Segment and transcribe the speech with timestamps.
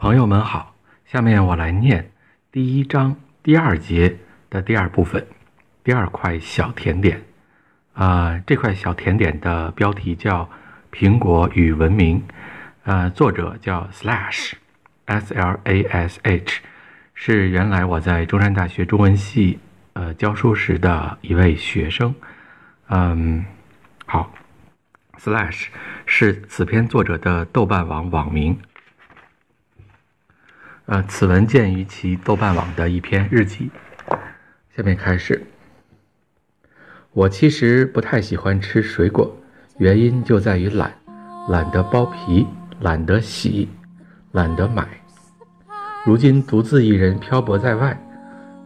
[0.00, 2.10] 朋友们好，下面我来念
[2.50, 4.16] 第一章第二节
[4.48, 5.26] 的第二部分，
[5.84, 7.22] 第二块小甜点。
[7.92, 10.48] 啊，这块小甜点的标题叫
[10.98, 12.18] 《苹果与文明》，
[12.84, 16.62] 呃，作者叫 Slash，S L A S H，
[17.12, 19.58] 是原来我在中山大学中文系
[19.92, 22.14] 呃教书时的一位学生。
[22.88, 23.44] 嗯，
[24.06, 24.32] 好
[25.18, 25.66] ，Slash
[26.06, 28.58] 是此篇作者的豆瓣网网名。
[30.90, 33.70] 呃，此文见于其豆瓣网的一篇日记。
[34.76, 35.40] 下面开始。
[37.12, 39.32] 我其实不太喜欢吃水果，
[39.78, 40.92] 原因就在于懒，
[41.48, 42.44] 懒得剥皮，
[42.80, 43.68] 懒得洗，
[44.32, 44.84] 懒得买。
[46.04, 47.96] 如今独自一人漂泊在外，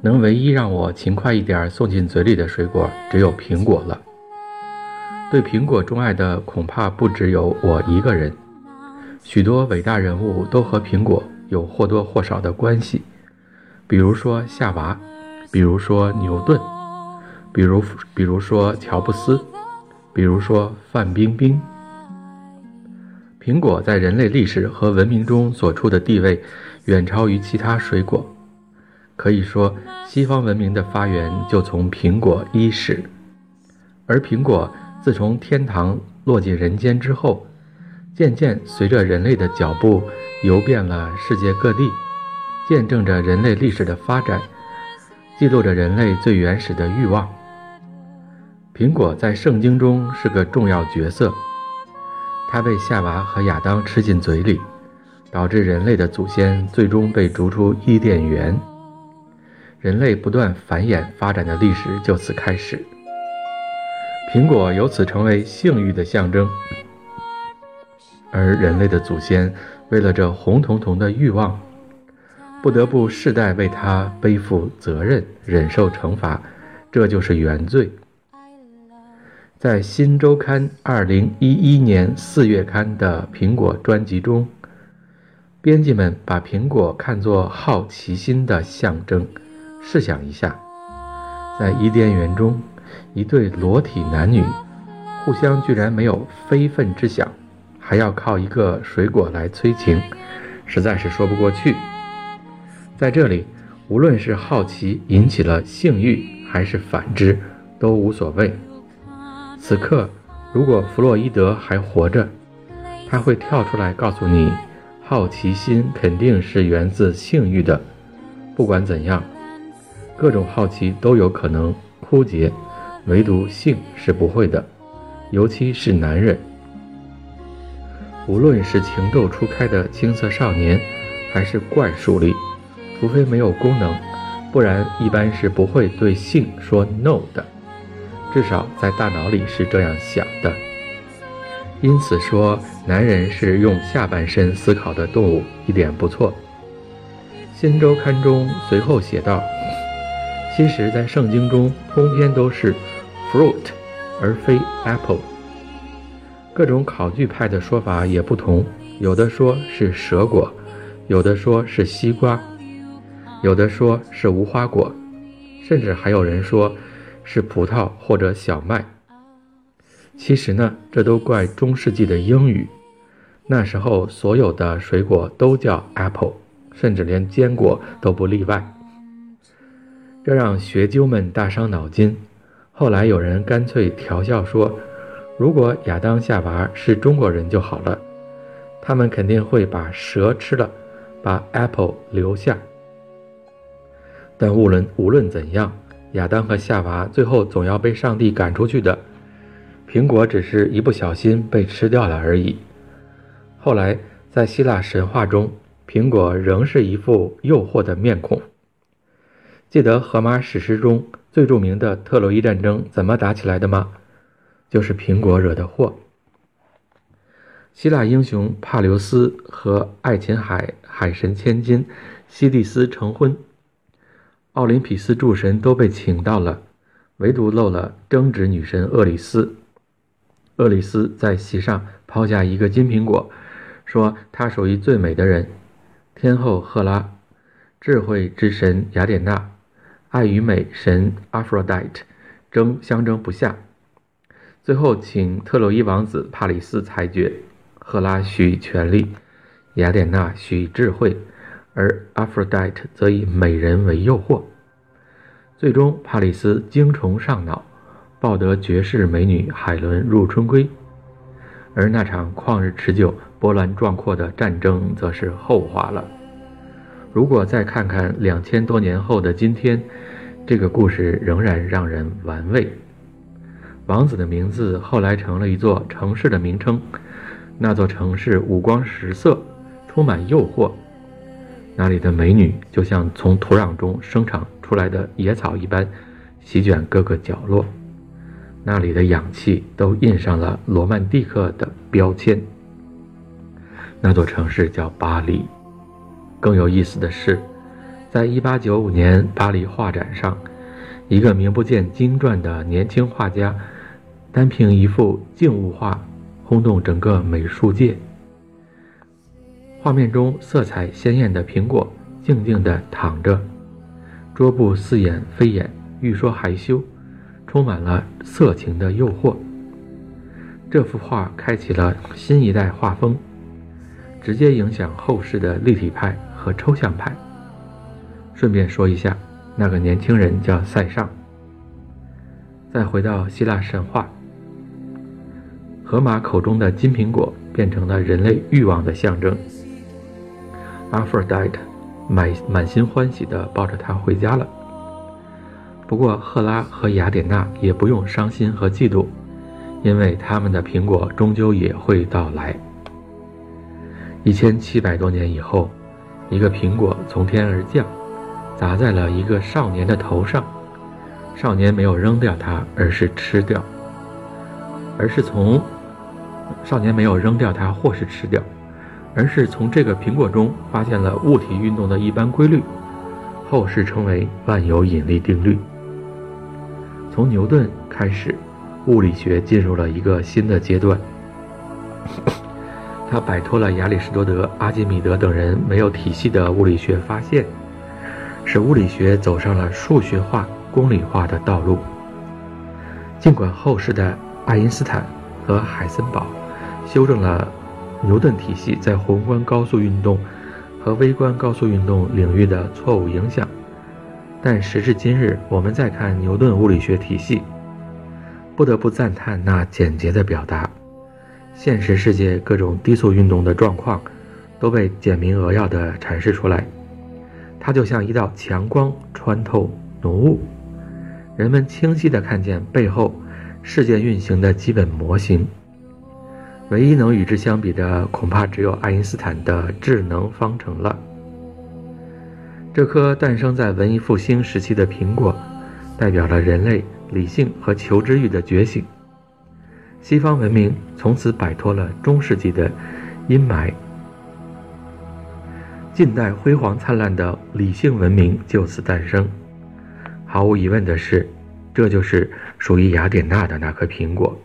[0.01, 4.01] 能唯一让我勤快一点送进嘴里的水果，只有苹果了。
[5.30, 8.34] 对苹果钟爱的恐怕不只有我一个人，
[9.23, 11.23] 许多伟大人物都和苹果。
[11.48, 13.03] 有或多或少的关系，
[13.87, 14.99] 比如说夏娃，
[15.52, 16.60] 比如说牛顿，
[17.52, 17.82] 比如
[18.15, 19.41] 比如说乔布斯，
[20.13, 21.60] 比如说范冰冰。
[23.41, 26.43] 苹果在人类历史和文明中所处的地位，
[26.87, 28.27] 远超于其他水果。
[29.16, 33.05] 可以说，西方文明的发源就从苹果伊始，
[34.07, 34.71] 而苹果
[35.02, 37.46] 自从天堂落进人间之后。
[38.16, 40.01] 渐渐随着人类的脚步
[40.45, 41.90] 游遍了世界各地，
[42.68, 44.40] 见证着人类历史的发展，
[45.37, 47.29] 记录着人类最原始的欲望。
[48.73, 51.32] 苹果在圣经中是个重要角色，
[52.48, 54.60] 它被夏娃和亚当吃进嘴里，
[55.32, 58.56] 导致人类的祖先最终被逐出伊甸园，
[59.80, 62.84] 人类不断繁衍发展的历史就此开始。
[64.32, 66.49] 苹果由此成为性欲的象征。
[68.34, 69.54] 而人类的祖先
[69.91, 71.56] 为了这红彤彤的欲望，
[72.60, 76.43] 不得不世代为他背负责任、忍受惩罚，
[76.91, 77.93] 这就是原罪。
[79.56, 84.49] 在《新周刊》二零一一年四月刊的苹果专辑中，
[85.62, 89.25] 编辑们把苹果看作好奇心的象征。
[89.81, 90.59] 试想一下，
[91.61, 92.61] 在伊甸园中，
[93.15, 94.43] 一对裸体男女
[95.25, 97.31] 互相居然没有非分之想。
[97.87, 100.00] 还要靠一个水果来催情，
[100.65, 101.75] 实在是说不过去。
[102.97, 103.45] 在这里，
[103.89, 107.39] 无论是好奇引起了性欲，还是反之，
[107.78, 108.56] 都无所谓。
[109.59, 110.09] 此刻，
[110.55, 112.27] 如果弗洛伊德还活着，
[113.06, 114.51] 他会跳出来告诉你，
[115.03, 117.78] 好奇心肯定是源自性欲的。
[118.56, 119.22] 不管怎样，
[120.16, 122.51] 各种好奇都有可能枯竭，
[123.05, 124.65] 唯独性是不会的，
[125.31, 126.39] 尤其是男人。
[128.27, 130.81] 无论是情窦初开的青涩少年，
[131.33, 132.35] 还是怪树力，
[132.99, 133.95] 除非没有功能，
[134.51, 137.45] 不然一般是不会对性说 no 的。
[138.33, 140.53] 至少在大脑里是这样想的。
[141.81, 146.33] 因此说，男人是用下半身思考的动物，一点不错。
[147.55, 149.43] 新周刊中随后写道
[150.57, 152.75] ：“其实，在圣经中，通篇都是
[153.31, 153.71] fruit，
[154.21, 155.19] 而非 apple。”
[156.54, 158.65] 各种考据派的说法也不同，
[159.00, 160.54] 有的说是蛇果，
[161.09, 162.41] 有的说是西瓜，
[163.42, 164.94] 有的说是无花果，
[165.65, 166.72] 甚至还有人说
[167.25, 168.84] 是葡萄或者小麦。
[170.16, 172.69] 其实呢，这都怪中世纪的英语，
[173.48, 176.34] 那时候所有的水果都叫 apple，
[176.72, 178.65] 甚至连坚果都不例外。
[180.22, 182.16] 这让学究们大伤脑筋。
[182.71, 184.78] 后来有人干脆调笑说。
[185.37, 187.99] 如果亚当夏娃是中国人就好了，
[188.81, 190.71] 他们肯定会把蛇吃了，
[191.22, 192.56] 把 apple 留下。
[194.39, 195.72] 但无论无论怎样，
[196.12, 198.97] 亚当和夏娃最后总要被上帝赶出去的。
[199.91, 202.56] 苹果只是一不小心被吃掉了而已。
[203.59, 203.99] 后来
[204.31, 205.51] 在希腊神话中，
[205.89, 208.41] 苹果仍是一副诱惑的面孔。
[209.69, 213.89] 记得荷马史诗中最著名的特洛伊战争怎么打起来的吗？
[214.74, 216.00] 就是苹果惹的祸。
[217.72, 221.86] 希腊英雄帕留斯和爱琴海海神千金
[222.26, 223.36] 西蒂斯成婚，
[224.54, 226.60] 奥林匹斯诸神都被请到了，
[227.18, 229.54] 唯独漏了争执女神厄里斯。
[230.56, 233.30] 厄里斯在席上抛下一个金苹果，
[233.84, 235.50] 说她属于最美的人，
[236.16, 237.12] 天后赫拉，
[237.80, 239.53] 智慧之神雅典娜，
[240.09, 242.04] 爱与美神阿弗洛狄特，
[242.50, 243.56] 争相争不下。
[244.65, 247.31] 最后，请特洛伊王子帕里斯裁决，
[247.78, 249.07] 赫拉需全力，
[249.75, 251.15] 雅典娜许智慧，
[251.75, 254.43] 而 Aphrodite 则以美人为诱惑。
[255.59, 257.62] 最终，帕里斯精虫上脑，
[258.19, 260.67] 抱得绝世美女海伦入春闺。
[261.75, 266.02] 而那场旷日持久、波澜壮阔的战争则是后话了。
[267.12, 269.84] 如果再看看两千多年后的今天，
[270.46, 272.72] 这个故事仍然让人玩味。
[273.86, 276.81] 王子的名字后来成了一座城市的名称，
[277.58, 279.38] 那座城市五光十色，
[279.86, 280.72] 充满诱惑。
[281.76, 285.86] 那里的美女就像从土壤中生长出来的野草一般，
[286.40, 287.64] 席卷各个角落。
[288.62, 292.40] 那里的氧气都印上了罗曼蒂克的标签。
[294.00, 295.44] 那座城市叫巴黎。
[296.40, 297.38] 更有意思的是，
[298.10, 300.38] 在1895年巴黎画展上，
[301.08, 303.54] 一个名不见经传的年轻画家，
[304.34, 305.96] 单凭一幅静物画，
[306.44, 307.96] 轰动整个美术界。
[309.81, 311.86] 画面中色彩鲜艳的苹果
[312.20, 313.40] 静静地躺着，
[314.34, 315.70] 桌布似眼非眼，
[316.00, 316.82] 欲说还休。
[317.46, 319.36] 充满了色情的诱惑。
[320.69, 323.16] 这幅画开启了新一代画风，
[324.20, 327.14] 直接影响后世的立体派和抽象派。
[328.34, 329.16] 顺便说一下，
[329.54, 331.08] 那个年轻人叫塞尚。
[332.72, 334.10] 再回到希腊神话，
[335.94, 339.38] 河马口中的金苹果变成了人类欲望的象征。
[340.91, 341.52] Aphrodite
[342.08, 344.44] 满满心欢喜地抱着它回家了。
[345.87, 349.06] 不过，赫拉和雅典娜也不用伤心和嫉妒，
[349.85, 352.56] 因为他们的苹果终究也会到来。
[354.25, 355.70] 一千七百多年以后，
[356.29, 357.87] 一个苹果从天而降，
[358.56, 360.43] 砸在了一个少年的头上。
[361.37, 363.62] 少年没有扔掉它，而是吃掉，
[364.99, 365.62] 而是从
[366.64, 368.43] 少年没有扔掉它或是吃掉，
[369.14, 372.62] 而是从这个苹果中发现了物体运动的一般规律，
[373.50, 375.58] 后世称为万有引力定律。
[377.12, 378.35] 从牛顿开始，
[378.87, 380.99] 物理学进入了一个新的阶段。
[383.11, 387.44] 他摆脱了亚里士多德、阿基米德等人没有体系的物理学发现，
[388.44, 391.79] 使物理学走上了数学化、公理化的道路。
[393.20, 395.06] 尽管后世的爱因斯坦
[395.46, 396.26] 和海森堡
[396.87, 397.50] 修正了
[398.02, 400.19] 牛顿体系在宏观高速运动
[400.82, 403.49] 和微观高速运动领域的错误影响。
[404.43, 407.41] 但时至今日，我们再看牛顿物理学体系，
[408.55, 410.69] 不得不赞叹那简洁的表达。
[411.55, 414.00] 现实世界各种低速运动的状况
[414.61, 416.67] 都被简明扼要地阐释出来。
[417.58, 419.70] 它就像一道强光穿透
[420.02, 420.41] 浓雾，
[421.37, 423.14] 人们清晰地看见背后
[423.66, 425.44] 事件运行的基本模型。
[426.69, 430.96] 唯一能与之相比的，恐怕只有爱因斯坦的智能方程了。
[432.75, 435.34] 这颗诞生在文艺复兴时期的苹果，
[435.96, 438.84] 代表了人类理性和求知欲的觉醒。
[440.02, 442.70] 西方文明从此摆脱了中世纪的
[443.28, 443.72] 阴霾，
[445.94, 449.26] 近代辉煌灿烂的理性文明就此诞生。
[450.26, 451.26] 毫无疑问的是，
[451.74, 454.40] 这就是属于雅典娜的那颗苹果。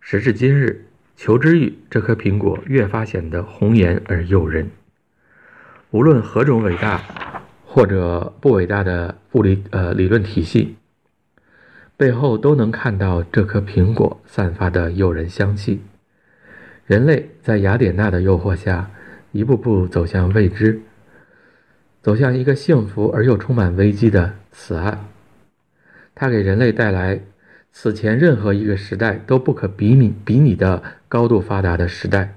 [0.00, 0.86] 时至今日，
[1.16, 4.70] 求知欲这颗苹果越发显得红颜而诱人。
[5.90, 7.00] 无论何种伟大。
[7.70, 10.74] 或者不伟大的物理呃理论体系
[11.98, 15.82] 背后，都能看到这颗苹果散发的诱人香气。
[16.86, 18.90] 人类在雅典娜的诱惑下，
[19.32, 20.80] 一步步走向未知，
[22.00, 25.04] 走向一个幸福而又充满危机的此岸。
[26.20, 27.20] 它给人类带来
[27.70, 32.34] 此前任何一个时代都不可比拟比拟的高度发达的时代，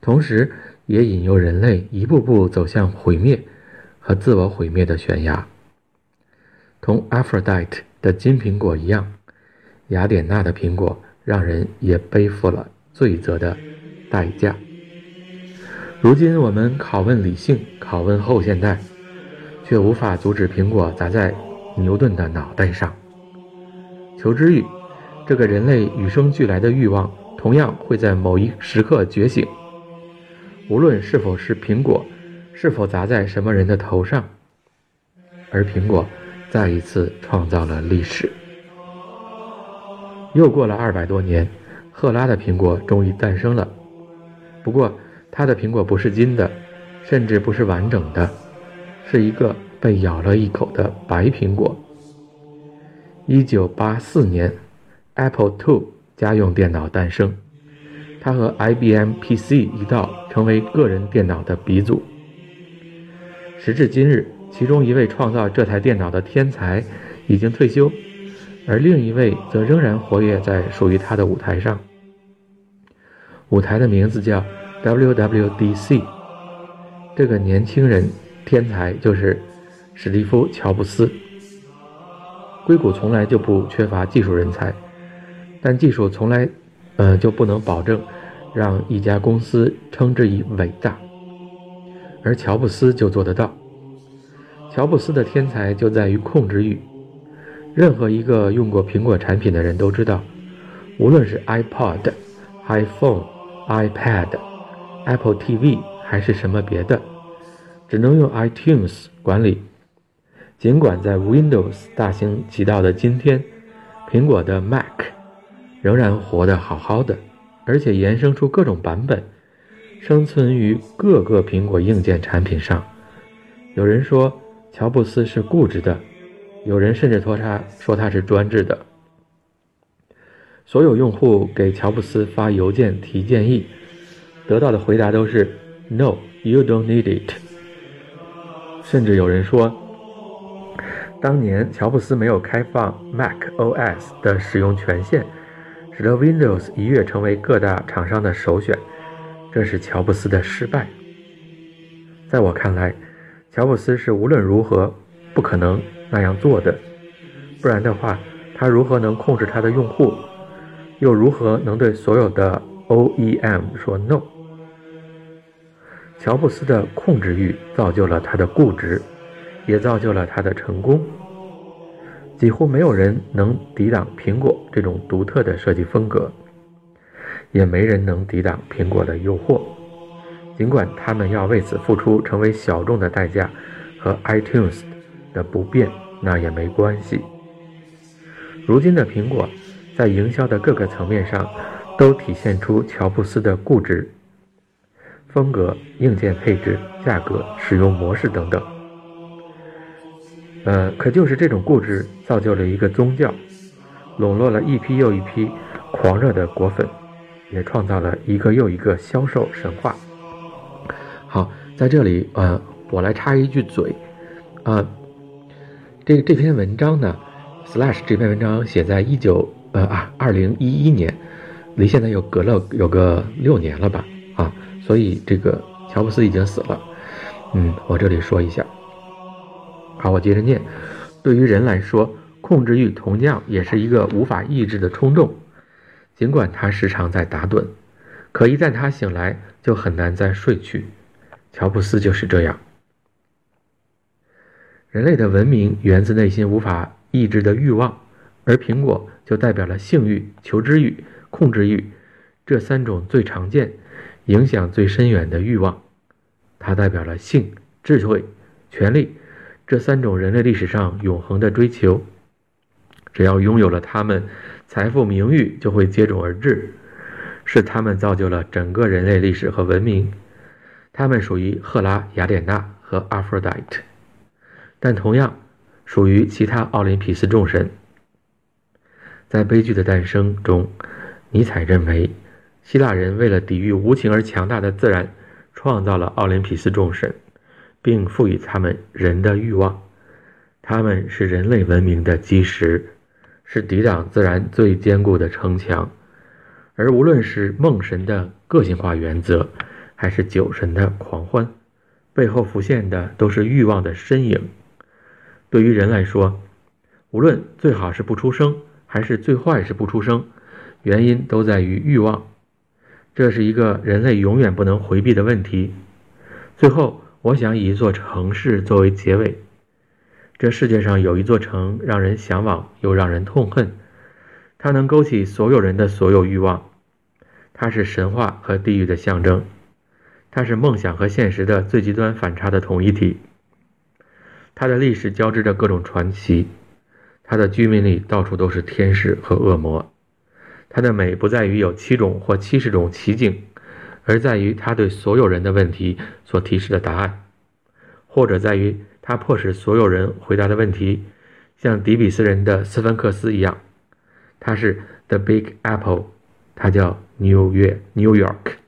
[0.00, 0.50] 同时
[0.86, 3.40] 也引诱人类一步步走向毁灭。
[4.02, 5.46] 和自我毁灭的悬崖，
[6.80, 9.12] 同 Aphrodite 的金苹果一样，
[9.88, 13.56] 雅典娜的苹果让人也背负了罪责的
[14.10, 14.56] 代价。
[16.00, 18.80] 如今我们拷问理性，拷问后现代，
[19.64, 21.32] 却无法阻止苹果砸在
[21.80, 22.94] 牛顿的脑袋上。
[24.18, 24.64] 求知欲，
[25.26, 29.46] 这个人类与生俱来的欲望，同样会在某一时刻觉醒。
[30.68, 32.04] 无论是否是苹果。
[32.52, 34.22] 是否砸在什么人的头上？
[35.50, 36.04] 而苹果
[36.50, 38.30] 再一次创造了历史。
[40.34, 41.48] 又过了二百多年，
[41.90, 43.66] 赫拉的苹果终于诞生了。
[44.62, 44.92] 不过，
[45.30, 46.50] 她的苹果不是金的，
[47.02, 48.28] 甚至不是完整的，
[49.06, 51.76] 是一个被咬了一口的白苹果。
[53.26, 54.52] 一九八四年
[55.14, 55.84] ，Apple II
[56.16, 57.34] 家用电脑诞生，
[58.20, 60.10] 它和 IBM PC 一道。
[60.30, 62.00] 成为个人电脑的鼻祖。
[63.58, 66.84] 时至今日，其中一位创造这台电脑的天才
[67.26, 67.90] 已经退休，
[68.64, 71.76] 而另一位则仍然活跃在属于他的舞台上。
[73.48, 74.44] 舞台的名字叫
[74.84, 76.00] WWDC。
[77.16, 78.08] 这个年轻人
[78.44, 79.36] 天才就是
[80.02, 81.12] 史蒂夫·乔布斯。
[82.64, 84.72] 硅谷从来就不缺乏技术人才，
[85.60, 86.48] 但技术从来，
[86.96, 88.00] 呃，就不能保证
[88.54, 90.96] 让一家公司称之以伟大。
[92.24, 93.54] 而乔布斯就做得到。
[94.70, 96.80] 乔布斯的天才就在于控制欲。
[97.74, 100.22] 任何一个用过苹果产品的人都知道，
[100.98, 102.10] 无论是 iPod、
[102.68, 103.24] iPhone、
[103.68, 104.28] iPad、
[105.04, 106.98] Apple TV 还是什么别的，
[107.86, 109.62] 只能用 iTunes 管理。
[110.60, 113.42] 尽管在 Windows 大行其道的今天，
[114.10, 114.84] 苹果的 Mac
[115.80, 117.16] 仍然活得好好的，
[117.64, 119.24] 而且衍生出各种版本。
[120.02, 122.84] 生存于各个苹果硬件产品上。
[123.74, 124.38] 有人说
[124.70, 125.98] 乔布斯是固执的，
[126.66, 128.78] 有人甚至说他说他是专制的。
[130.66, 133.64] 所有用户给乔布斯发邮件提建议，
[134.46, 135.56] 得到的回答都是
[135.88, 137.32] “No, you don't need it。”
[138.84, 139.89] 甚至有人说，
[141.20, 145.22] 当年乔布斯没有开放 Mac OS 的使用权限，
[145.92, 148.76] 使得 Windows 一跃成为各大厂商的首选。
[149.52, 150.86] 这是乔布斯的失败。
[152.26, 152.94] 在我看来，
[153.50, 154.94] 乔布斯是无论如何
[155.34, 156.74] 不可能那样做的，
[157.60, 158.18] 不然的话，
[158.56, 160.14] 他如何能控制他的用户，
[161.00, 164.22] 又如何能对所有的 OEM 说 no？
[166.18, 169.02] 乔布斯的控制欲造就了他的固执，
[169.70, 171.00] 也造就了他的成功。
[172.36, 176.30] 几乎没有人能抵挡苹果这种独特的设计风格。
[177.52, 179.60] 也没人能抵挡苹果的诱惑，
[180.56, 183.50] 尽管他们要为此付出成为小众的代价
[183.98, 184.82] 和 iTunes
[185.34, 185.90] 的不便，
[186.22, 187.20] 那也没关系。
[188.68, 189.48] 如今的苹果
[189.96, 191.48] 在营销的各个层面上
[191.98, 194.08] 都体现出乔布斯的固执，
[195.26, 198.62] 风格、硬件配置、价格、使用模式等等。
[200.64, 203.32] 呃，可就是这种固执造就了一个宗教，
[204.18, 205.50] 笼络了一批又一批
[205.92, 206.86] 狂热的果粉。
[207.52, 209.96] 也创造了一个又一个销售神话。
[211.26, 212.62] 好，在这里，呃，
[212.92, 213.92] 我来插一句嘴，
[214.62, 214.86] 啊，
[216.04, 217.16] 这这篇文章呢
[217.66, 221.12] ，Slash 这篇文章写在一九呃啊二零一一年，
[221.74, 224.04] 离现在又隔了有个六年了吧？
[224.36, 225.60] 啊，所以这个
[225.92, 226.80] 乔布斯已经死了。
[227.54, 228.64] 嗯，我这里说一下。
[230.00, 230.62] 好，我接着念。
[231.22, 235.34] 对于人来说，控制欲同样也是一个无法抑制的冲动。
[236.14, 237.66] 尽管他时常在打盹，
[238.32, 240.86] 可一旦他醒来，就很难再睡去。
[241.52, 242.58] 乔布斯就是这样。
[244.88, 248.00] 人类的文明源自内心无法抑制的欲望，
[248.44, 251.90] 而苹果就代表了性欲、求知欲、控制欲
[252.46, 253.72] 这三种最常见、
[254.24, 255.82] 影响最深远的欲望。
[256.58, 257.52] 它代表了性、
[257.82, 258.24] 智慧、
[258.70, 259.14] 权力
[259.70, 262.04] 这三种人类历史上永恒的追求。
[263.12, 264.24] 只要拥有了它们。
[264.66, 266.72] 财富、名誉就会接踵而至，
[267.44, 270.12] 是他们造就了整个人类历史和文明。
[270.92, 273.82] 他们属于赫拉、雅典娜和阿弗洛 t 特，
[274.80, 275.36] 但同样
[275.84, 277.70] 属于其他奥林匹斯众神。
[279.28, 280.68] 在《悲剧的诞生》中，
[281.30, 282.10] 尼采认为，
[282.62, 285.12] 希腊人为了抵御无情而强大的自然，
[285.54, 287.12] 创造了奥林匹斯众神，
[287.82, 289.82] 并赋予他们人的欲望。
[290.62, 292.86] 他们是人类文明的基石。
[293.52, 295.90] 是抵挡自然最坚固的城墙，
[296.76, 299.48] 而无论是梦神的个性化原则，
[299.96, 301.52] 还是酒神的狂欢，
[302.12, 304.50] 背后浮现的都是欲望的身影。
[305.48, 306.40] 对于人来说，
[307.10, 308.54] 无论最好是不出生，
[308.86, 310.28] 还是最坏是不出生，
[310.84, 312.28] 原因都在于欲望。
[313.16, 315.74] 这是一个人类永远不能回避的问题。
[316.56, 319.42] 最后，我想以一座城市作为结尾。
[320.38, 323.72] 这世界上有一座城，让人向往又让人痛恨。
[324.56, 326.70] 它能勾起所有人的所有欲望。
[327.52, 329.44] 它是神话和地狱的象征。
[330.30, 333.18] 它是梦想和现实的最极端反差的统一体。
[334.54, 336.48] 它的历史交织着各种传奇。
[337.22, 339.92] 它的居民里到处都是天使和恶魔。
[340.70, 343.42] 它的美不在于有七种或七十种奇景，
[344.10, 347.22] 而在于他对所有人的问题所提示的答案，
[348.08, 348.76] 或者在于。
[349.02, 351.02] 他迫使所有人回答的问题，
[351.56, 353.58] 像迪比斯人的斯芬克斯一样。
[354.38, 356.04] 它是 The Big Apple，
[356.54, 358.59] 它叫纽约 （New York）。